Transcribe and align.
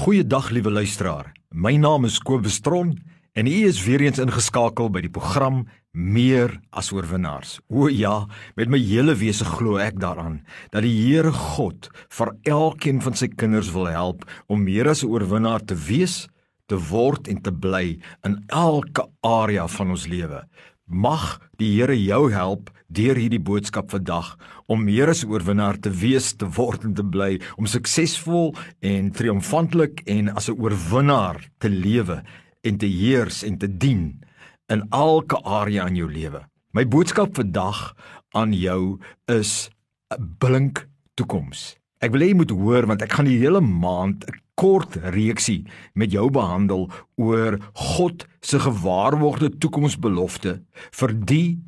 Goeiedag 0.00 0.46
liewe 0.48 0.70
luisteraar. 0.70 1.26
My 1.52 1.74
naam 1.76 2.06
is 2.08 2.14
Kobus 2.24 2.62
Tron 2.64 2.94
en 3.36 3.46
u 3.46 3.56
is 3.68 3.82
weer 3.84 4.00
eens 4.00 4.16
ingeskakel 4.22 4.88
by 4.88 5.02
die 5.04 5.12
program 5.12 5.66
Meer 5.92 6.54
as 6.72 6.88
oorwinnaars. 6.94 7.58
O 7.68 7.90
ja, 7.92 8.24
met 8.56 8.72
my 8.72 8.80
hele 8.80 9.12
wese 9.20 9.44
glo 9.44 9.76
ek 9.76 9.98
daaraan 10.00 10.38
dat 10.72 10.86
die 10.86 10.94
Here 10.94 11.34
God 11.36 11.90
vir 12.16 12.32
elkeen 12.48 13.04
van 13.04 13.18
sy 13.20 13.28
kinders 13.28 13.68
wil 13.76 13.90
help 13.92 14.24
om 14.48 14.64
meer 14.64 14.88
as 14.88 15.04
'n 15.04 15.12
oorwinnaar 15.12 15.60
te 15.68 15.76
wees, 15.76 16.30
te 16.64 16.80
word 16.80 17.28
en 17.28 17.42
te 17.42 17.52
bly 17.52 18.00
in 18.24 18.40
elke 18.48 19.04
area 19.20 19.68
van 19.68 19.90
ons 19.90 20.06
lewe. 20.06 20.40
Mag 20.90 21.38
die 21.54 21.68
Here 21.76 21.94
jou 21.94 22.32
help 22.34 22.72
deur 22.90 23.14
hierdie 23.14 23.38
boodskap 23.38 23.92
vandag 23.94 24.32
om 24.66 24.82
meer 24.82 25.08
as 25.08 25.22
'n 25.22 25.30
oorwinnaar 25.30 25.78
te 25.78 25.90
wees, 25.90 26.34
te 26.34 26.46
word 26.46 26.82
en 26.84 26.94
te 26.94 27.04
bly, 27.04 27.38
om 27.56 27.66
suksesvol 27.66 28.56
en 28.82 29.12
triomfantelik 29.12 30.02
en 30.06 30.34
as 30.34 30.48
'n 30.50 30.58
oorwinnaar 30.58 31.38
te 31.60 31.68
lewe 31.68 32.24
en 32.64 32.76
te 32.76 32.86
heers 32.86 33.44
en 33.44 33.56
te 33.58 33.68
dien 33.68 34.20
in 34.68 34.82
elke 34.90 35.38
area 35.44 35.86
in 35.86 35.94
jou 35.94 36.10
lewe. 36.10 36.44
My 36.72 36.84
boodskap 36.84 37.36
vandag 37.36 37.94
aan 38.34 38.52
jou 38.52 38.98
is 39.28 39.70
'n 40.10 40.36
blink 40.38 40.88
toekoms. 41.14 41.76
Ek 42.00 42.10
wil 42.10 42.20
hê 42.20 42.28
jy 42.28 42.34
moet 42.34 42.50
hoor 42.50 42.86
want 42.86 43.02
ek 43.02 43.12
gaan 43.12 43.26
die 43.26 43.38
hele 43.38 43.60
maand 43.60 44.24
'n 44.26 44.40
kort 44.60 44.98
reeksie 45.14 45.64
met 45.94 46.12
jou 46.12 46.28
behandel 46.34 46.86
oor 47.16 47.58
God 47.96 48.26
se 48.44 48.60
gewaarborgde 48.60 49.52
toekomsbelofte 49.62 50.58
vir 51.00 51.16
die 51.32 51.58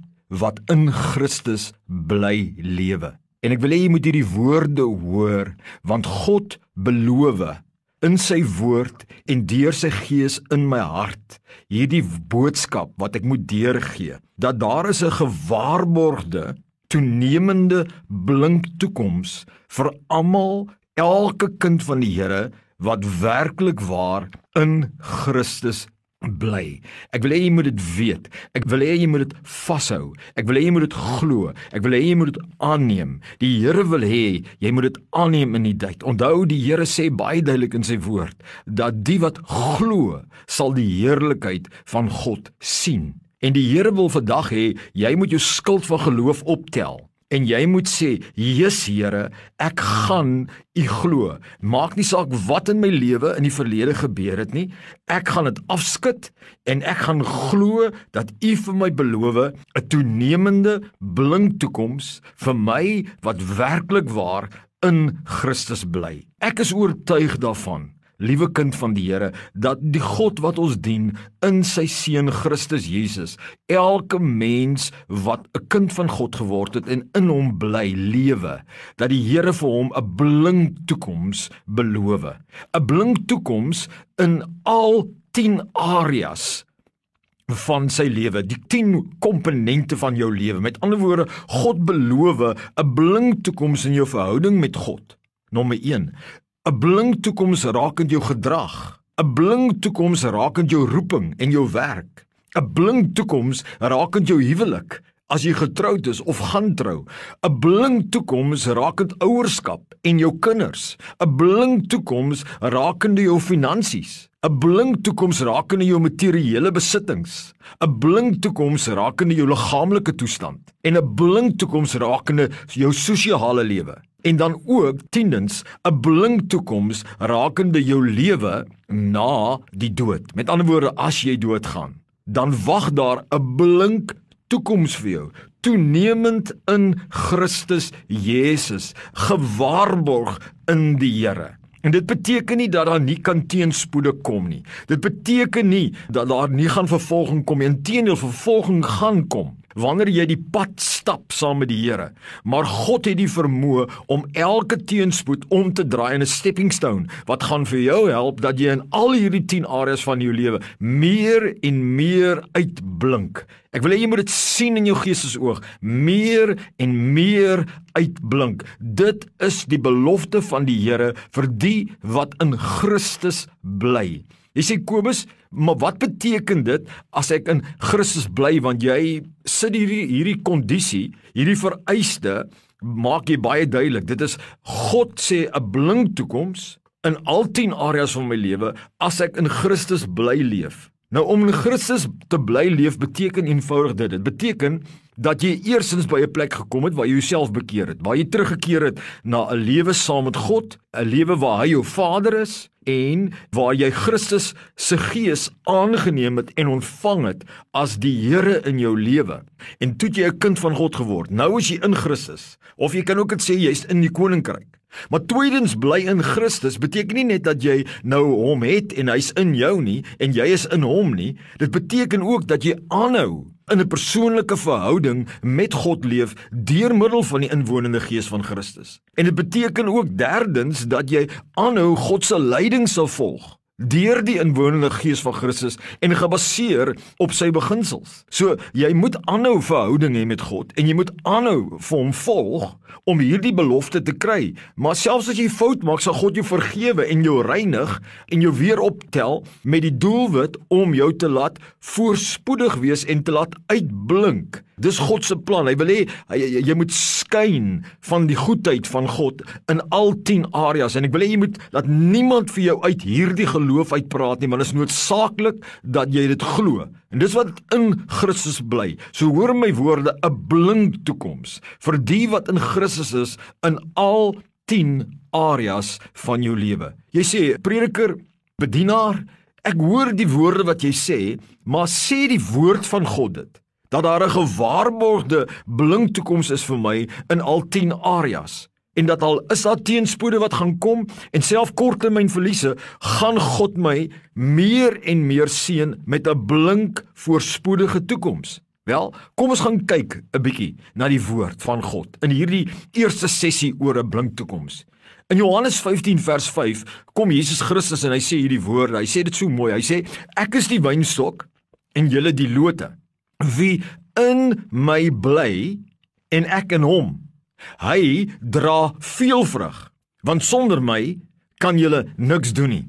wat 0.43 0.61
in 0.73 0.89
Christus 0.93 1.71
bly 1.87 2.53
lewe. 2.57 3.15
En 3.43 3.53
ek 3.53 3.61
wil 3.65 3.75
hê 3.75 3.83
jy 3.83 3.93
moet 3.93 4.07
hierdie 4.07 4.29
woorde 4.37 4.87
hoor 4.87 5.55
want 5.89 6.09
God 6.25 6.59
beloof 6.79 7.43
in 8.03 8.19
sy 8.19 8.41
woord 8.59 9.05
en 9.31 9.45
deur 9.51 9.75
sy 9.77 9.91
gees 9.95 10.41
in 10.55 10.67
my 10.71 10.81
hart 10.83 11.39
hierdie 11.73 12.03
boodskap 12.03 12.91
wat 13.01 13.17
ek 13.19 13.27
moet 13.29 13.47
deurgee 13.51 14.19
dat 14.43 14.59
daar 14.63 14.91
is 14.91 15.03
'n 15.03 15.19
gewaarborgde 15.23 16.57
toenemende 16.91 17.87
blink 18.09 18.67
toekoms 18.79 19.45
vir 19.77 19.89
almal 20.09 20.69
elke 20.97 21.49
kind 21.59 21.83
van 21.83 22.01
die 22.01 22.15
Here 22.19 22.51
wat 22.83 23.07
werklik 23.23 23.81
waar 23.87 24.29
in 24.59 24.93
Christus 24.99 25.87
bly. 26.23 26.81
Ek 27.15 27.25
wil 27.25 27.35
hê 27.35 27.41
jy 27.45 27.51
moet 27.55 27.69
dit 27.71 27.83
weet. 27.97 28.29
Ek 28.59 28.67
wil 28.71 28.85
hê 28.85 28.95
jy 28.95 29.09
moet 29.11 29.27
dit 29.27 29.35
vashou. 29.67 30.13
Ek 30.39 30.47
wil 30.49 30.59
hê 30.59 30.65
jy 30.67 30.75
moet 30.75 30.87
dit 30.87 30.97
glo. 30.99 31.53
Ek 31.75 31.83
wil 31.85 31.97
hê 31.97 32.03
jy 32.05 32.17
moet 32.19 32.33
dit 32.33 32.41
aanneem. 32.63 33.17
Die 33.43 33.53
Here 33.63 33.85
wil 33.91 34.07
hê 34.07 34.43
jy 34.63 34.75
moet 34.75 34.91
dit 34.91 35.01
aanneem 35.19 35.57
in 35.59 35.67
die 35.71 35.77
tyd. 35.85 36.07
Onthou 36.07 36.45
die 36.51 36.61
Here 36.63 36.87
sê 36.89 37.09
baie 37.11 37.43
duidelik 37.43 37.77
in 37.79 37.87
sy 37.87 37.99
woord 38.03 38.39
dat 38.67 39.03
die 39.07 39.19
wat 39.23 39.41
glo 39.51 40.23
sal 40.47 40.75
die 40.77 40.89
heerlikheid 41.01 41.71
van 41.91 42.11
God 42.23 42.53
sien. 42.63 43.15
En 43.43 43.57
die 43.57 43.67
Here 43.73 43.95
wil 43.95 44.13
vandag 44.13 44.53
hê 44.55 44.67
jy 44.99 45.17
moet 45.19 45.35
jou 45.35 45.43
skuld 45.43 45.89
van 45.91 46.07
geloof 46.07 46.45
optel 46.47 47.03
en 47.33 47.47
jy 47.49 47.65
moet 47.67 47.89
sê: 47.89 48.21
"Jesus 48.37 48.85
Here, 48.87 49.31
ek 49.59 49.81
gaan 49.81 50.49
U 50.73 50.85
glo. 50.89 51.37
Maak 51.61 51.97
nie 51.97 52.05
saak 52.05 52.33
wat 52.49 52.71
in 52.73 52.81
my 52.81 52.89
lewe 52.89 53.35
in 53.37 53.45
die 53.45 53.53
verlede 53.53 53.93
gebeur 53.93 54.39
het 54.41 54.55
nie. 54.57 54.71
Ek 55.07 55.29
gaan 55.29 55.45
dit 55.45 55.61
afskud 55.69 56.31
en 56.65 56.81
ek 56.83 57.05
gaan 57.09 57.21
glo 57.25 57.91
dat 58.17 58.33
U 58.41 58.57
vir 58.57 58.75
my 58.75 58.91
beloof 58.91 59.53
'n 59.77 59.89
toenemende 59.89 60.81
blink 61.01 61.61
toekoms 61.61 62.21
vir 62.37 62.55
my 62.55 63.05
wat 63.21 63.41
werklik 63.57 64.09
waar 64.09 64.49
in 64.83 65.19
Christus 65.25 65.85
bly. 65.85 66.25
Ek 66.41 66.59
is 66.61 66.73
oortuig 66.73 67.39
daarvan 67.39 67.93
liewe 68.23 68.49
kind 68.55 68.77
van 68.79 68.95
die 68.97 69.09
Here, 69.11 69.33
dat 69.55 69.83
die 69.83 70.03
God 70.03 70.41
wat 70.45 70.61
ons 70.63 70.79
dien 70.83 71.11
in 71.45 71.63
sy 71.67 71.87
seun 71.91 72.31
Christus 72.33 72.87
Jesus, 72.89 73.37
elke 73.67 74.21
mens 74.23 74.91
wat 75.09 75.49
'n 75.55 75.67
kind 75.69 75.93
van 75.93 76.09
God 76.09 76.37
geword 76.37 76.75
het 76.75 76.89
en 76.89 77.09
in 77.19 77.29
hom 77.29 77.59
bly 77.59 77.93
lewe, 77.95 78.63
dat 78.97 79.11
die 79.11 79.23
Here 79.23 79.53
vir 79.53 79.69
hom 79.69 79.93
'n 79.97 80.17
blink 80.17 80.77
toekoms 80.87 81.51
beloof. 81.67 82.25
'n 82.75 82.87
Blink 82.87 83.27
toekoms 83.27 83.89
in 84.19 84.43
al 84.65 85.09
10 85.33 85.63
areas 85.73 86.65
van 87.53 87.89
sy 87.93 88.07
lewe, 88.09 88.43
die 88.47 88.59
10 88.69 89.17
komponente 89.21 89.97
van 89.97 90.17
jou 90.17 90.31
lewe. 90.35 90.61
Met 90.61 90.79
ander 90.81 90.99
woorde, 90.99 91.27
God 91.49 91.85
beloof 91.85 92.41
'n 92.77 92.95
blink 92.95 93.43
toekoms 93.45 93.85
in 93.85 93.95
jou 93.95 94.07
verhouding 94.07 94.61
met 94.61 94.77
God. 94.77 95.17
Nommer 95.51 95.79
1. 95.83 96.15
'n 96.65 96.79
blink 96.79 97.25
toekoms 97.27 97.65
rakend 97.75 98.13
jou 98.15 98.21
gedrag, 98.23 98.75
'n 99.19 99.35
blink 99.35 99.81
toekoms 99.83 100.23
rakend 100.23 100.71
jou 100.71 100.87
roeping 100.87 101.35
en 101.43 101.51
jou 101.51 101.67
werk, 101.67 102.23
'n 102.55 102.73
blink 102.73 103.17
toekoms 103.17 103.65
rakend 103.81 104.29
jou 104.29 104.39
huwelik 104.39 105.03
as 105.27 105.43
jy 105.43 105.55
getroud 105.59 106.07
is 106.07 106.21
of 106.21 106.39
gaan 106.39 106.77
trou, 106.79 107.03
'n 107.43 107.59
blink 107.59 108.13
toekoms 108.13 108.67
rakend 108.79 109.13
ouerskap 109.19 109.83
en 110.05 110.19
jou 110.19 110.39
kinders, 110.39 110.97
'n 111.19 111.37
blink 111.37 111.89
toekoms 111.91 112.45
rakende 112.61 113.23
jou 113.23 113.41
finansies, 113.41 114.29
'n 114.47 114.59
blink 114.61 115.03
toekoms 115.03 115.41
rakende 115.43 115.85
jou 115.85 115.99
materiële 115.99 116.71
besittings, 116.71 117.53
'n 117.81 117.99
blink 117.99 118.41
toekoms 118.41 118.87
rakende 118.87 119.35
jou 119.35 119.49
liggaamlike 119.49 120.15
toestand 120.15 120.61
en 120.85 120.97
'n 120.97 121.15
blink 121.15 121.59
toekoms 121.59 121.95
rakende 121.95 122.51
jou 122.69 122.93
sosiale 122.93 123.65
lewe 123.65 123.99
en 124.23 124.37
dan 124.37 124.61
ook 124.67 124.99
tiendens 125.11 125.63
'n 125.83 126.01
blink 126.01 126.49
toekoms 126.49 127.03
rakende 127.19 127.85
jou 127.85 128.09
lewe 128.09 128.67
na 128.87 129.59
die 129.71 129.95
dood. 129.95 130.35
Met 130.35 130.49
ander 130.49 130.67
woorde, 130.67 130.95
as 130.95 131.23
jy 131.23 131.39
doodgaan, 131.39 131.95
dan 132.25 132.55
wag 132.65 132.93
daar 132.93 133.25
'n 133.31 133.57
blink 133.57 134.15
toekoms 134.47 134.97
vir 134.97 135.11
jou, 135.11 135.31
toenemend 135.61 136.53
in 136.65 137.01
Christus 137.09 137.91
Jesus, 138.07 138.93
gewaarborg 139.13 140.53
in 140.67 140.97
die 140.97 141.27
Here. 141.27 141.57
En 141.83 141.91
dit 141.91 142.07
beteken 142.07 142.57
nie 142.57 142.69
dat 142.69 142.87
daar 142.87 143.01
nie 143.01 143.19
kan 143.21 143.47
teenspoede 143.47 144.13
kom 144.13 144.49
nie. 144.49 144.63
Dit 144.87 145.01
beteken 145.01 145.69
nie 145.69 145.95
dat 146.11 146.29
daar 146.29 146.51
nie 146.51 146.69
gaan 146.69 146.89
vervolging 146.89 147.45
kom 147.45 147.59
nie. 147.59 147.67
Inteendeel, 147.67 148.17
vervolging 148.17 148.85
gaan 148.87 149.27
kom 149.27 149.57
wanneer 149.75 150.09
jy 150.09 150.27
die 150.27 150.41
pad 150.53 150.81
stap 150.83 151.33
saam 151.33 151.63
met 151.63 151.69
die 151.69 151.81
Here. 151.83 152.13
Maar 152.45 152.65
God 152.69 153.09
het 153.11 153.19
die 153.19 153.31
vermoë 153.31 153.89
om 154.13 154.27
elke 154.33 154.79
teenspoed 154.79 155.45
om 155.51 155.73
te 155.73 155.87
draai 155.87 156.15
in 156.15 156.23
'n 156.23 156.27
stepping 156.27 156.73
stone 156.73 157.07
wat 157.27 157.43
gaan 157.43 157.67
vir 157.67 157.81
jou 157.81 158.11
help 158.11 158.41
dat 158.41 158.59
jy 158.59 158.73
in 158.73 158.87
al 158.91 159.13
hierdie 159.13 159.45
10 159.45 159.67
areas 159.67 160.05
van 160.05 160.21
jou 160.21 160.33
lewe 160.33 160.61
meer 160.79 161.55
en 161.63 161.97
meer 161.97 162.45
uitblink. 162.53 163.47
Ek 163.73 163.83
wil 163.83 163.95
hê 163.95 164.03
jy 164.03 164.09
moet 164.13 164.21
dit 164.21 164.31
sien 164.31 164.77
in 164.77 164.87
jou 164.87 164.97
geestesoog, 165.01 165.63
meer 165.81 166.59
en 166.77 167.15
meer 167.15 167.65
uitblink. 167.97 168.67
Dit 168.79 169.25
is 169.41 169.65
die 169.65 169.81
belofte 169.81 170.43
van 170.43 170.67
die 170.69 170.77
Here 170.77 171.15
vir 171.33 171.49
die 171.49 171.93
wat 172.03 172.35
in 172.45 172.53
Christus 172.59 173.47
bly. 173.63 174.21
Jy 174.57 174.65
sê 174.67 174.77
Kobus, 174.85 175.25
maar 175.51 175.79
wat 175.81 175.99
beteken 176.03 176.65
dit 176.67 176.89
as 177.17 177.31
ek 177.33 177.49
in 177.49 177.63
Christus 177.81 178.29
bly 178.29 178.59
want 178.65 178.85
jy 178.85 179.23
sit 179.49 179.77
hierdie 179.77 180.05
hierdie 180.11 180.39
kondisie, 180.45 181.11
hierdie 181.33 181.57
vereiste 181.57 182.43
maak 182.83 183.31
jy 183.31 183.39
baie 183.41 183.67
duidelik. 183.67 184.07
Dit 184.11 184.21
is 184.21 184.37
God 184.63 185.17
sê 185.21 185.49
'n 185.49 185.71
blink 185.73 186.17
toekoms 186.17 186.79
in 187.05 187.17
al 187.27 187.47
10 187.51 187.73
areas 187.73 188.15
van 188.15 188.29
my 188.29 188.37
lewe 188.37 188.75
as 189.01 189.21
ek 189.21 189.37
in 189.37 189.49
Christus 189.49 190.07
bly 190.07 190.43
leef. 190.43 190.91
Nou 191.13 191.25
om 191.29 191.45
in 191.47 191.53
Christus 191.53 192.07
te 192.29 192.39
bly 192.41 192.69
leef 192.73 192.99
beteken 192.99 193.47
eenvoudig 193.47 193.95
dit. 193.95 194.11
Dit 194.11 194.23
beteken 194.23 194.83
dat 195.17 195.43
jy 195.43 195.61
eersins 195.69 196.07
by 196.07 196.23
'n 196.23 196.33
plek 196.33 196.53
gekom 196.55 196.85
het 196.85 196.95
waar 196.95 197.07
jy 197.07 197.13
jouself 197.21 197.53
bekeer 197.53 197.89
het, 197.89 198.01
waar 198.01 198.17
jy 198.17 198.25
teruggekeer 198.25 198.83
het 198.83 199.01
na 199.25 199.51
'n 199.51 199.57
lewe 199.57 199.93
saam 199.93 200.25
met 200.25 200.37
God, 200.37 200.79
'n 200.93 201.05
lewe 201.05 201.37
waar 201.37 201.61
hy 201.61 201.69
jou 201.71 201.85
Vader 201.85 202.41
is 202.41 202.69
en 202.87 203.33
waar 203.51 203.75
jy 203.75 203.91
Christus 203.91 204.55
se 204.77 204.97
gees 204.97 205.51
aangeneem 205.65 206.37
het 206.37 206.53
en 206.55 206.67
ontvang 206.67 207.27
het 207.27 207.45
as 207.73 207.99
die 207.99 208.29
Here 208.29 208.61
in 208.65 208.79
jou 208.79 209.01
lewe. 209.01 209.43
En 209.79 209.97
toe 209.97 210.09
jy 210.09 210.27
'n 210.27 210.39
kind 210.39 210.59
van 210.59 210.75
God 210.75 210.97
geword. 210.97 211.31
Nou 211.31 211.59
is 211.59 211.69
jy 211.69 211.79
in 211.83 211.95
Christus. 211.95 212.59
Of 212.77 212.93
jy 212.93 213.03
kan 213.03 213.19
ook 213.19 213.29
dit 213.29 213.43
sê 213.43 213.55
jy's 213.59 213.85
in 213.85 214.01
die 214.01 214.11
koninkryk. 214.11 214.83
Maar 215.09 215.25
tweedens 215.27 215.75
bly 215.75 216.05
in 216.09 216.23
Christus 216.23 216.79
beteken 216.79 217.17
nie 217.17 217.25
net 217.25 217.45
dat 217.45 217.63
jy 217.63 217.83
nou 218.03 218.25
hom 218.25 218.63
het 218.63 218.93
en 218.93 219.09
hy's 219.09 219.33
in 219.41 219.55
jou 219.55 219.81
nie 219.83 220.05
en 220.19 220.35
jy 220.37 220.47
is 220.53 220.67
in 220.67 220.83
hom 220.83 221.15
nie. 221.15 221.37
Dit 221.59 221.71
beteken 221.71 222.23
ook 222.23 222.47
dat 222.47 222.65
jy 222.65 222.77
aanhou 222.89 223.47
in 223.73 223.81
'n 223.81 223.89
persoonlike 223.89 224.57
verhouding 224.57 225.29
met 225.41 225.75
God 225.75 226.05
leef 226.05 226.33
deur 226.51 226.97
middel 226.97 227.23
van 227.23 227.41
die 227.41 227.51
inwonende 227.51 228.01
gees 228.01 228.27
van 228.27 228.45
Christus. 228.45 229.01
En 229.15 229.25
dit 229.25 229.35
beteken 229.35 229.89
ook 229.89 230.17
derdens 230.19 230.87
dat 230.87 231.11
jy 231.11 231.29
aanhou 231.53 231.97
God 231.97 232.25
se 232.25 232.41
leiding 232.41 232.89
sal 232.89 233.09
volg. 233.09 233.62
Deur 233.83 234.23
die 234.25 234.39
inwonende 234.43 234.91
gees 234.95 235.23
van 235.25 235.35
Christus 235.37 235.79
en 236.01 236.15
gebaseer 236.17 236.95
op 237.23 237.35
sy 237.37 237.51
beginsels. 237.55 238.23
So 238.31 238.57
jy 238.77 238.93
moet 238.95 239.19
aanhou 239.31 239.59
verhouding 239.63 240.17
hê 240.19 240.25
met 240.29 240.45
God 240.49 240.73
en 240.79 240.89
jy 240.89 240.97
moet 240.99 241.13
aanhou 241.29 241.79
vir 241.79 241.99
hom 241.99 242.13
volg 242.23 242.71
om 243.11 243.23
hierdie 243.23 243.55
belofte 243.55 244.03
te 244.03 244.15
kry. 244.15 244.53
Maar 244.77 244.99
selfs 244.99 245.31
as 245.33 245.39
jy 245.41 245.49
fout 245.51 245.83
maak, 245.87 246.03
sal 246.05 246.15
God 246.19 246.39
jou 246.39 246.45
vergewe 246.47 247.07
en 247.11 247.25
jou 247.27 247.41
reinig 247.47 247.97
en 248.31 248.45
jou 248.45 248.53
weer 248.59 248.83
optel 248.83 249.43
met 249.63 249.87
die 249.87 249.95
doelwit 249.95 250.59
om 250.73 250.95
jou 250.95 251.11
te 251.17 251.31
laat 251.31 251.59
voorspoedig 251.93 252.79
wees 252.85 253.07
en 253.11 253.25
te 253.27 253.35
laat 253.35 253.57
uitblink. 253.73 254.63
Dis 254.83 254.99
God 255.03 255.27
se 255.27 255.37
plan. 255.39 255.69
Hy 255.71 255.77
wil 255.81 255.91
hê 255.93 256.01
jy, 256.39 256.63
jy 256.67 256.77
moet 256.79 256.93
skyn 256.95 257.69
van 258.09 258.27
die 258.31 258.39
goedheid 258.39 258.89
van 258.91 259.09
God 259.11 259.43
in 259.73 259.83
al 259.95 260.15
10 260.29 260.49
areas 260.57 260.97
en 260.99 261.07
ek 261.07 261.15
wil 261.15 261.25
hê 261.25 261.33
jy 261.33 261.41
moet 261.45 261.59
laat 261.75 261.89
niemand 261.91 262.53
vir 262.55 262.65
jou 262.71 262.77
uit 262.85 263.07
hierdie 263.07 263.49
geloof 263.49 263.95
uitpraat 263.95 264.43
nie, 264.43 264.51
want 264.51 264.65
dit 264.65 264.71
is 264.71 264.77
noodsaaklik 264.77 265.63
dat 265.83 266.13
jy 266.15 266.27
dit 266.33 266.47
glo. 266.55 266.89
En 267.13 267.23
dis 267.23 267.37
wat 267.37 267.61
in 267.77 267.93
Christus 268.21 268.61
bly. 268.65 268.97
So 269.13 269.31
hoor 269.37 269.55
my 269.55 269.73
woorde, 269.77 270.15
'n 270.23 270.47
blink 270.49 271.05
toekoms 271.05 271.61
vir 271.81 271.99
die 271.99 272.27
wat 272.29 272.49
in 272.49 272.59
Christus 272.59 273.13
is 273.15 273.37
in 273.63 273.79
al 273.95 274.35
10 274.67 275.21
areas 275.33 275.99
van 276.25 276.43
jou 276.43 276.57
lewe. 276.57 276.93
Jy 277.13 277.23
sê 277.23 277.43
prediker, 277.61 278.17
bedienaar, 278.61 279.25
ek 279.65 279.79
hoor 279.79 280.13
die 280.13 280.29
woorde 280.29 280.65
wat 280.65 280.83
jy 280.83 280.93
sê, 280.93 281.21
maar 281.65 281.87
sê 281.87 282.29
die 282.29 282.41
woord 282.41 282.87
van 282.87 283.07
God 283.07 283.35
dit 283.35 283.63
dat 283.93 284.03
daar 284.03 284.25
'n 284.25 284.37
gewaarborgde 284.39 285.49
blink 285.67 286.15
toekoms 286.15 286.51
is 286.51 286.65
vir 286.65 286.79
my 286.79 287.09
in 287.29 287.41
al 287.41 287.69
10 287.69 287.93
areas 287.93 288.69
en 288.93 289.07
dat 289.07 289.23
al 289.23 289.41
is 289.49 289.63
daar 289.63 289.83
teenspoede 289.83 290.39
wat 290.39 290.55
gaan 290.55 290.79
kom 290.79 291.07
en 291.31 291.43
self 291.43 291.75
korttermynverliese 291.75 292.77
gaan 292.99 293.41
God 293.41 293.77
my 293.77 294.11
meer 294.33 295.01
en 295.03 295.27
meer 295.27 295.49
seën 295.49 296.01
met 296.05 296.29
'n 296.29 296.47
blink 296.47 297.05
voorspoedige 297.15 298.05
toekoms. 298.05 298.61
Wel, 298.85 299.15
kom 299.35 299.51
ons 299.51 299.61
gaan 299.61 299.85
kyk 299.85 300.23
'n 300.33 300.43
bietjie 300.43 300.77
na 300.95 301.09
die 301.09 301.23
woord 301.23 301.63
van 301.63 301.83
God 301.83 302.17
in 302.21 302.31
hierdie 302.31 302.69
eerste 302.93 303.29
sessie 303.29 303.75
oor 303.79 303.99
'n 303.99 304.09
blink 304.09 304.37
toekoms. 304.37 304.85
In 305.29 305.37
Johannes 305.37 305.81
15 305.81 306.19
vers 306.19 306.51
5 306.51 306.83
kom 307.13 307.31
Jesus 307.31 307.61
Christus 307.61 308.05
en 308.05 308.11
hy 308.13 308.21
sê 308.21 308.37
hierdie 308.37 308.63
woorde. 308.63 308.99
Hy 308.99 309.07
sê 309.07 309.23
dit 309.23 309.35
so 309.35 309.49
mooi. 309.49 309.73
Hy 309.73 309.81
sê 309.81 310.07
ek 310.37 310.55
is 310.55 310.69
die 310.69 310.81
wynstok 310.81 311.49
en 311.95 312.09
julle 312.09 312.33
die 312.33 312.49
lote. 312.49 313.02
Wie 313.57 313.83
in 314.19 314.69
my 314.71 315.11
bly 315.11 315.79
en 316.31 316.45
ek 316.47 316.73
in 316.73 316.87
hom 316.87 317.23
Hy 317.83 318.31
dra 318.41 318.93
veel 318.99 319.45
vrug, 319.47 319.79
want 320.27 320.45
sonder 320.45 320.83
my 320.83 321.19
kan 321.63 321.79
julle 321.79 322.07
niks 322.17 322.55
doen 322.57 322.73
nie. 322.75 322.87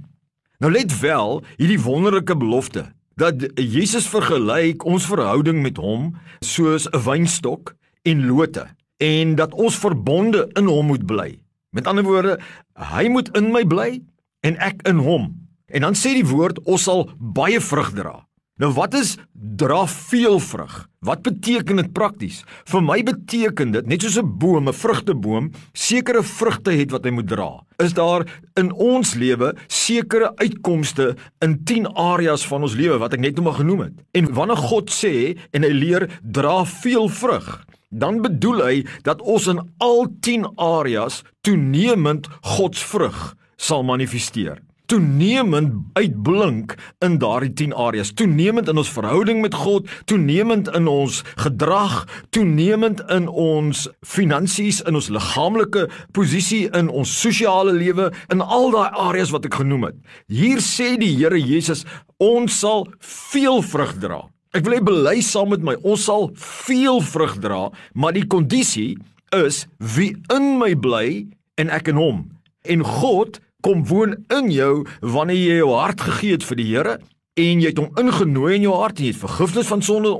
Nou 0.63 0.71
let 0.73 0.93
wel, 1.01 1.41
hierdie 1.59 1.81
wonderlike 1.81 2.35
belofte 2.39 2.87
dat 3.19 3.43
Jesus 3.59 4.07
vergelyk 4.09 4.85
ons 4.89 5.05
verhouding 5.05 5.61
met 5.61 5.77
hom 5.77 6.13
soos 6.41 6.87
'n 6.89 7.03
wynstok 7.05 7.75
en 8.03 8.25
lote 8.27 8.65
en 8.97 9.35
dat 9.35 9.53
ons 9.53 9.77
verbonde 9.77 10.49
in 10.57 10.65
hom 10.65 10.85
moet 10.85 11.05
bly. 11.05 11.39
Met 11.69 11.87
ander 11.87 12.03
woorde, 12.03 12.39
hy 12.73 13.07
moet 13.09 13.29
in 13.37 13.51
my 13.51 13.65
bly 13.65 14.01
en 14.41 14.57
ek 14.57 14.87
in 14.87 14.97
hom. 14.97 15.47
En 15.67 15.81
dan 15.81 15.93
sê 15.93 16.13
die 16.13 16.25
woord 16.25 16.59
ons 16.65 16.83
sal 16.83 17.09
baie 17.17 17.59
vrug 17.59 17.93
dra. 17.93 18.25
Nou 18.61 18.69
wat 18.75 18.93
is 18.93 19.15
dra 19.33 19.79
veel 19.89 20.35
vrug? 20.39 20.73
Wat 21.01 21.23
beteken 21.25 21.79
dit 21.81 21.87
prakties? 21.93 22.43
Vir 22.69 22.83
my 22.85 22.99
beteken 23.01 23.71
dit 23.73 23.87
net 23.89 24.03
soos 24.05 24.19
'n 24.21 24.37
boom, 24.37 24.69
'n 24.69 24.73
vrugteboom, 24.73 25.51
sekere 25.73 26.21
vrugte 26.21 26.71
het 26.71 26.91
wat 26.91 27.03
hy 27.03 27.09
moet 27.09 27.27
dra. 27.27 27.63
Is 27.79 27.93
daar 27.93 28.41
in 28.55 28.71
ons 28.71 29.13
lewe 29.15 29.55
sekere 29.67 30.35
uitkomste 30.35 31.15
in 31.41 31.63
10 31.63 31.87
areas 31.95 32.45
van 32.45 32.61
ons 32.61 32.75
lewe 32.75 32.97
wat 32.97 33.13
ek 33.13 33.19
net 33.19 33.35
nou 33.35 33.43
maar 33.43 33.59
genoem 33.59 33.79
het? 33.79 33.93
En 34.11 34.33
wanneer 34.33 34.57
God 34.57 34.91
sê 34.91 35.35
en 35.51 35.63
hy 35.63 35.71
leer 35.71 36.19
dra 36.21 36.63
veel 36.63 37.09
vrug, 37.09 37.65
dan 37.89 38.21
bedoel 38.21 38.61
hy 38.65 38.85
dat 39.01 39.21
ons 39.21 39.47
in 39.47 39.73
al 39.79 40.07
10 40.19 40.45
areas 40.57 41.23
toenemend 41.41 42.27
God 42.41 42.75
se 42.75 42.85
vrug 42.85 43.35
sal 43.57 43.83
manifesteer 43.83 44.61
toenemend 44.85 45.75
uitblink 45.97 46.75
in 47.05 47.17
daardie 47.21 47.53
10 47.53 47.73
areas, 47.73 48.11
toenemend 48.13 48.67
in 48.69 48.77
ons 48.81 48.91
verhouding 48.91 49.41
met 49.41 49.55
God, 49.55 49.87
toenemend 50.05 50.69
in 50.75 50.87
ons 50.91 51.21
gedrag, 51.39 52.03
toenemend 52.35 53.03
in 53.13 53.27
ons 53.27 53.85
finansies, 54.05 54.81
in 54.87 54.99
ons 54.99 55.09
liggaamlike 55.13 55.87
posisie, 56.15 56.65
in 56.75 56.91
ons 56.91 57.13
sosiale 57.21 57.73
lewe, 57.75 58.09
in 58.33 58.43
al 58.43 58.71
daai 58.75 58.89
areas 59.07 59.31
wat 59.35 59.47
ek 59.47 59.61
genoem 59.61 59.87
het. 59.89 59.97
Hier 60.27 60.61
sê 60.63 60.93
die 60.99 61.13
Here 61.15 61.39
Jesus, 61.39 61.85
ons 62.19 62.59
sal 62.59 62.87
veel 62.99 63.63
vrug 63.63 63.97
dra. 64.03 64.23
Ek 64.53 64.67
wil 64.67 64.77
hê 64.77 64.83
bely 64.85 65.15
saam 65.25 65.49
met 65.53 65.63
my, 65.65 65.77
ons 65.81 66.03
sal 66.05 66.27
veel 66.37 66.99
vrug 67.01 67.39
dra, 67.41 67.63
maar 67.97 68.13
die 68.13 68.27
kondisie 68.29 68.93
is 69.33 69.63
wie 69.95 70.11
in 70.33 70.59
my 70.59 70.73
bly 70.77 71.23
en 71.57 71.71
ek 71.73 71.89
in 71.89 71.97
hom. 71.97 72.21
En 72.69 72.85
God 72.85 73.39
kom 73.63 73.85
woon 73.87 74.17
in 74.35 74.51
jou 74.51 74.83
wanneer 75.01 75.39
jy 75.39 75.57
jou 75.63 75.73
hart 75.77 76.03
gegee 76.03 76.37
het 76.37 76.43
vir 76.43 76.59
die 76.59 76.69
Here 76.73 76.99
en 77.33 77.61
jy 77.63 77.71
het 77.71 77.79
hom 77.81 77.95
ingenooi 77.97 78.51
in 78.59 78.65
jou 78.67 78.73
hart 78.77 78.99
en 78.99 79.07
jy 79.07 79.13
het 79.13 79.21
vergifnis 79.23 79.69
van 79.71 79.81
sonde 79.81 80.11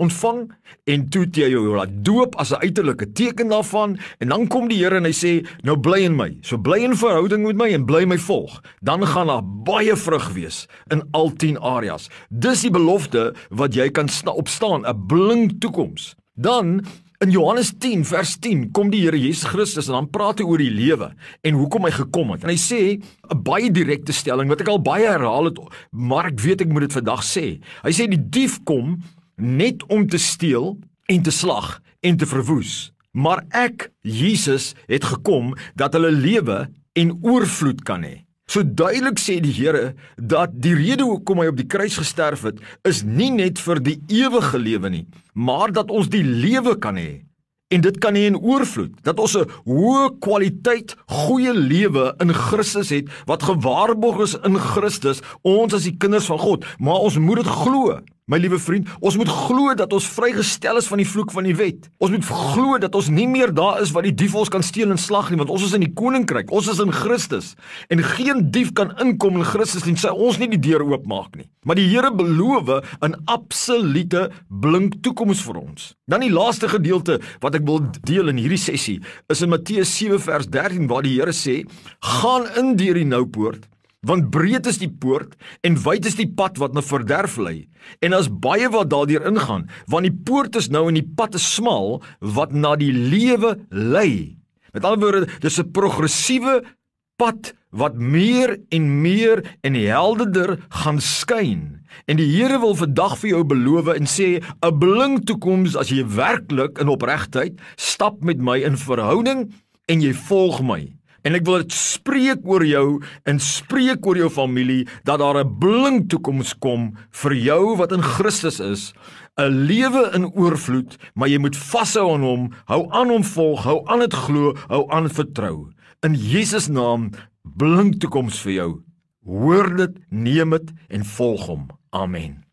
ontvang 0.00 0.38
en 0.88 1.02
toe 1.12 1.26
jy 1.28 1.50
jou 1.52 1.74
laat 1.76 1.92
doop 2.06 2.36
as 2.40 2.52
'n 2.52 2.64
uiterlike 2.64 3.12
teken 3.12 3.48
daarvan 3.48 3.98
en 4.20 4.28
dan 4.28 4.46
kom 4.48 4.68
die 4.68 4.78
Here 4.78 4.96
en 4.96 5.04
hy 5.04 5.12
sê 5.12 5.46
nou 5.62 5.76
bly 5.76 6.00
in 6.04 6.16
my. 6.16 6.38
So 6.42 6.56
bly 6.56 6.78
in 6.84 6.96
verhouding 6.96 7.44
met 7.46 7.56
my 7.56 7.68
en 7.72 7.84
bly 7.84 8.04
my 8.04 8.18
volg. 8.18 8.60
Dan 8.80 9.06
gaan 9.06 9.26
daar 9.26 9.42
baie 9.44 9.96
vrug 9.96 10.32
wees 10.32 10.66
in 10.90 11.02
al 11.12 11.30
10 11.36 11.58
areas. 11.58 12.08
Dis 12.30 12.62
die 12.62 12.70
belofte 12.70 13.34
wat 13.50 13.74
jy 13.74 13.90
kan 13.90 14.08
opstaan 14.24 14.86
'n 14.86 15.06
blink 15.06 15.60
toekoms. 15.60 16.14
Dan 16.34 16.84
In 17.22 17.30
Johannes 17.30 17.68
10 17.78 18.00
vers 18.02 18.32
10 18.42 18.72
kom 18.74 18.88
die 18.90 19.04
Here 19.04 19.18
Jesus 19.18 19.46
Christus 19.46 19.86
en 19.86 19.94
dan 19.94 20.08
praat 20.10 20.40
hy 20.42 20.46
oor 20.48 20.58
die 20.58 20.72
lewe 20.74 21.12
en 21.46 21.54
hoekom 21.54 21.84
hy 21.86 21.92
gekom 21.94 22.32
het. 22.34 22.42
En 22.42 22.50
hy 22.50 22.58
sê 22.58 22.98
'n 22.98 23.42
baie 23.46 23.70
direkte 23.70 24.10
stelling 24.10 24.48
wat 24.50 24.60
ek 24.60 24.68
al 24.72 24.82
baie 24.82 25.06
herhaal 25.06 25.44
het, 25.44 25.58
maar 25.92 26.26
ek 26.26 26.40
weet 26.40 26.62
ek 26.62 26.72
moet 26.72 26.90
dit 26.90 26.98
vandag 26.98 27.22
sê. 27.22 27.62
Hy 27.84 27.92
sê 27.94 28.08
die 28.10 28.18
dief 28.18 28.58
kom 28.64 28.98
net 29.38 29.86
om 29.86 30.08
te 30.08 30.18
steel 30.18 30.80
en 31.06 31.22
te 31.22 31.30
slag 31.30 31.80
en 32.02 32.16
te 32.16 32.26
verwoes. 32.26 32.90
Maar 33.14 33.44
ek, 33.50 33.92
Jesus, 34.02 34.74
het 34.88 35.04
gekom 35.04 35.54
dat 35.76 35.92
hulle 35.92 36.10
lewe 36.10 36.70
en 36.94 37.18
oorvloed 37.22 37.84
kan 37.84 38.02
hê. 38.02 38.24
So 38.52 38.60
duidelik 38.60 39.16
sê 39.16 39.38
die 39.40 39.54
Here 39.56 39.94
dat 40.20 40.52
die 40.60 40.74
rede 40.76 41.06
hoekom 41.08 41.40
hy 41.40 41.48
op 41.48 41.56
die 41.56 41.68
kruis 41.72 41.94
gesterf 41.96 42.42
het, 42.44 42.58
is 42.84 43.00
nie 43.00 43.30
net 43.32 43.60
vir 43.64 43.80
die 43.80 43.96
ewige 44.12 44.58
lewe 44.60 44.90
nie, 44.92 45.06
maar 45.32 45.72
dat 45.72 45.88
ons 45.88 46.10
die 46.12 46.24
lewe 46.26 46.74
kan 46.76 46.98
hê. 47.00 47.22
En 47.72 47.80
dit 47.80 47.96
kan 48.04 48.12
hê 48.12 48.26
in 48.28 48.36
oorvloed, 48.36 48.98
dat 49.08 49.16
ons 49.24 49.38
'n 49.40 49.48
hoë 49.64 50.18
kwaliteit 50.20 50.92
goeie 51.08 51.54
lewe 51.54 52.12
in 52.20 52.34
Christus 52.34 52.90
het 52.92 53.08
wat 53.24 53.48
gewaarborg 53.48 54.20
is 54.20 54.36
in 54.44 54.58
Christus, 54.58 55.22
ons 55.40 55.72
as 55.72 55.88
die 55.88 55.96
kinders 55.96 56.28
van 56.28 56.38
God, 56.38 56.66
maar 56.78 57.00
ons 57.00 57.16
moet 57.16 57.40
dit 57.40 57.46
glo. 57.48 58.00
My 58.30 58.38
liewe 58.38 58.54
vriend, 58.62 58.86
ons 59.02 59.16
moet 59.18 59.26
glo 59.26 59.72
dat 59.74 59.90
ons 59.96 60.04
vrygestel 60.14 60.76
is 60.78 60.86
van 60.86 61.00
die 61.02 61.06
vloek 61.10 61.32
van 61.34 61.42
die 61.42 61.56
wet. 61.58 61.88
Ons 61.98 62.12
moet 62.14 62.28
glo 62.28 62.76
dat 62.78 62.94
ons 62.94 63.08
nie 63.10 63.26
meer 63.26 63.50
daar 63.50 63.80
is 63.82 63.90
wat 63.96 64.06
die 64.06 64.12
dief 64.14 64.36
ons 64.38 64.52
kan 64.52 64.62
steel 64.62 64.94
en 64.94 65.00
slag 65.00 65.32
nie, 65.32 65.38
want 65.40 65.50
ons 65.50 65.64
is 65.66 65.74
in 65.74 65.82
die 65.82 65.90
koninkryk. 65.98 66.52
Ons 66.54 66.68
is 66.70 66.78
in 66.84 66.94
Christus. 66.94 67.56
En 67.90 67.98
geen 68.12 68.44
dief 68.54 68.70
kan 68.78 68.94
inkom 69.02 69.40
in 69.40 69.48
Christus 69.48 69.88
en 69.90 69.98
sy 69.98 70.14
ons 70.14 70.38
nie 70.38 70.46
die 70.54 70.60
deur 70.68 70.84
oopmaak 70.86 71.34
nie. 71.40 71.48
Maar 71.66 71.80
die 71.80 71.88
Here 71.90 72.12
beloof 72.14 72.70
'n 73.02 73.18
absolute 73.26 74.30
blink 74.48 75.02
toekoms 75.02 75.42
vir 75.42 75.56
ons. 75.58 75.94
Dan 76.06 76.20
die 76.20 76.30
laaste 76.30 76.68
gedeelte 76.68 77.18
wat 77.40 77.54
ek 77.56 77.66
wil 77.66 77.80
deel 78.06 78.28
in 78.28 78.38
hierdie 78.38 78.56
sessie 78.70 79.00
is 79.28 79.42
in 79.42 79.50
Matteus 79.50 79.98
7 79.98 80.20
vers 80.20 80.46
13 80.46 80.86
waar 80.86 81.02
die 81.02 81.18
Here 81.18 81.32
sê: 81.32 81.66
"Gaan 82.00 82.46
in 82.56 82.76
deur 82.76 82.94
die 82.94 83.04
nou 83.04 83.26
poort." 83.26 83.66
Want 84.02 84.32
breed 84.34 84.66
is 84.66 84.80
die 84.82 84.90
poort 84.90 85.36
en 85.62 85.76
wyd 85.78 86.06
is 86.10 86.16
die 86.18 86.26
pad 86.26 86.56
wat 86.58 86.72
na 86.74 86.82
verderf 86.82 87.36
lei 87.38 87.68
en 88.02 88.10
daar's 88.10 88.26
baie 88.26 88.66
wat 88.74 88.88
daardeur 88.90 89.22
ingaan 89.30 89.68
want 89.92 90.08
die 90.08 90.16
poort 90.26 90.56
is 90.58 90.72
nou 90.74 90.88
en 90.90 90.98
die 90.98 91.06
pad 91.06 91.36
is 91.38 91.46
smal 91.54 92.00
wat 92.18 92.50
na 92.50 92.74
die 92.74 92.90
lewe 92.90 93.54
lei. 93.70 94.38
Met 94.74 94.88
ander 94.88 94.98
woorde, 94.98 95.28
dis 95.38 95.58
'n 95.60 95.70
progressiewe 95.70 96.64
pad 97.16 97.52
wat 97.70 97.94
meer 97.94 98.58
en 98.74 98.88
meer 99.02 99.44
en 99.62 99.74
helderder 99.74 100.58
gaan 100.82 101.00
skyn. 101.00 101.84
En 102.06 102.16
die 102.16 102.26
Here 102.26 102.58
wil 102.58 102.74
vandag 102.74 103.18
vir 103.18 103.30
jou 103.30 103.44
beloof 103.44 103.94
en 103.94 104.06
sê 104.06 104.42
'n 104.42 104.78
blink 104.78 105.26
toekoms 105.26 105.76
as 105.76 105.90
jy 105.90 106.02
werklik 106.04 106.78
in 106.78 106.88
opregtheid 106.88 107.60
stap 107.76 108.24
met 108.24 108.38
my 108.38 108.58
in 108.58 108.76
verhouding 108.76 109.52
en 109.86 110.00
jy 110.00 110.12
volg 110.12 110.62
my. 110.62 111.01
En 111.22 111.36
ek 111.38 111.44
wil 111.46 111.62
dit 111.62 111.74
spreek 111.74 112.42
oor 112.48 112.64
jou 112.66 113.00
en 113.30 113.38
spreek 113.38 114.06
oor 114.06 114.18
jou 114.18 114.30
familie 114.30 114.86
dat 115.06 115.20
daar 115.22 115.38
'n 115.44 115.58
blink 115.58 116.08
toekoms 116.10 116.54
kom 116.58 116.96
vir 117.10 117.34
jou 117.34 117.76
wat 117.76 117.92
in 117.92 118.02
Christus 118.02 118.60
is, 118.60 118.92
'n 119.38 119.66
lewe 119.66 120.10
in 120.14 120.26
oorvloed, 120.34 120.98
maar 121.14 121.28
jy 121.28 121.38
moet 121.38 121.56
vashou 121.56 122.14
aan 122.14 122.22
hom, 122.22 122.52
hou 122.66 122.88
aan 122.90 123.08
hom 123.08 123.24
volg, 123.24 123.64
hou 123.64 123.82
aan 123.86 124.00
dit 124.00 124.14
glo, 124.14 124.54
hou 124.68 124.90
aan 124.90 125.08
vertrou. 125.08 125.70
In 126.02 126.14
Jesus 126.14 126.68
naam 126.68 127.10
blink 127.42 128.00
toekoms 128.00 128.40
vir 128.42 128.52
jou. 128.52 128.82
Hoor 129.24 129.76
dit, 129.76 129.94
neem 130.10 130.50
dit 130.50 130.72
en 130.88 131.04
volg 131.04 131.46
hom. 131.46 131.68
Amen. 131.90 132.51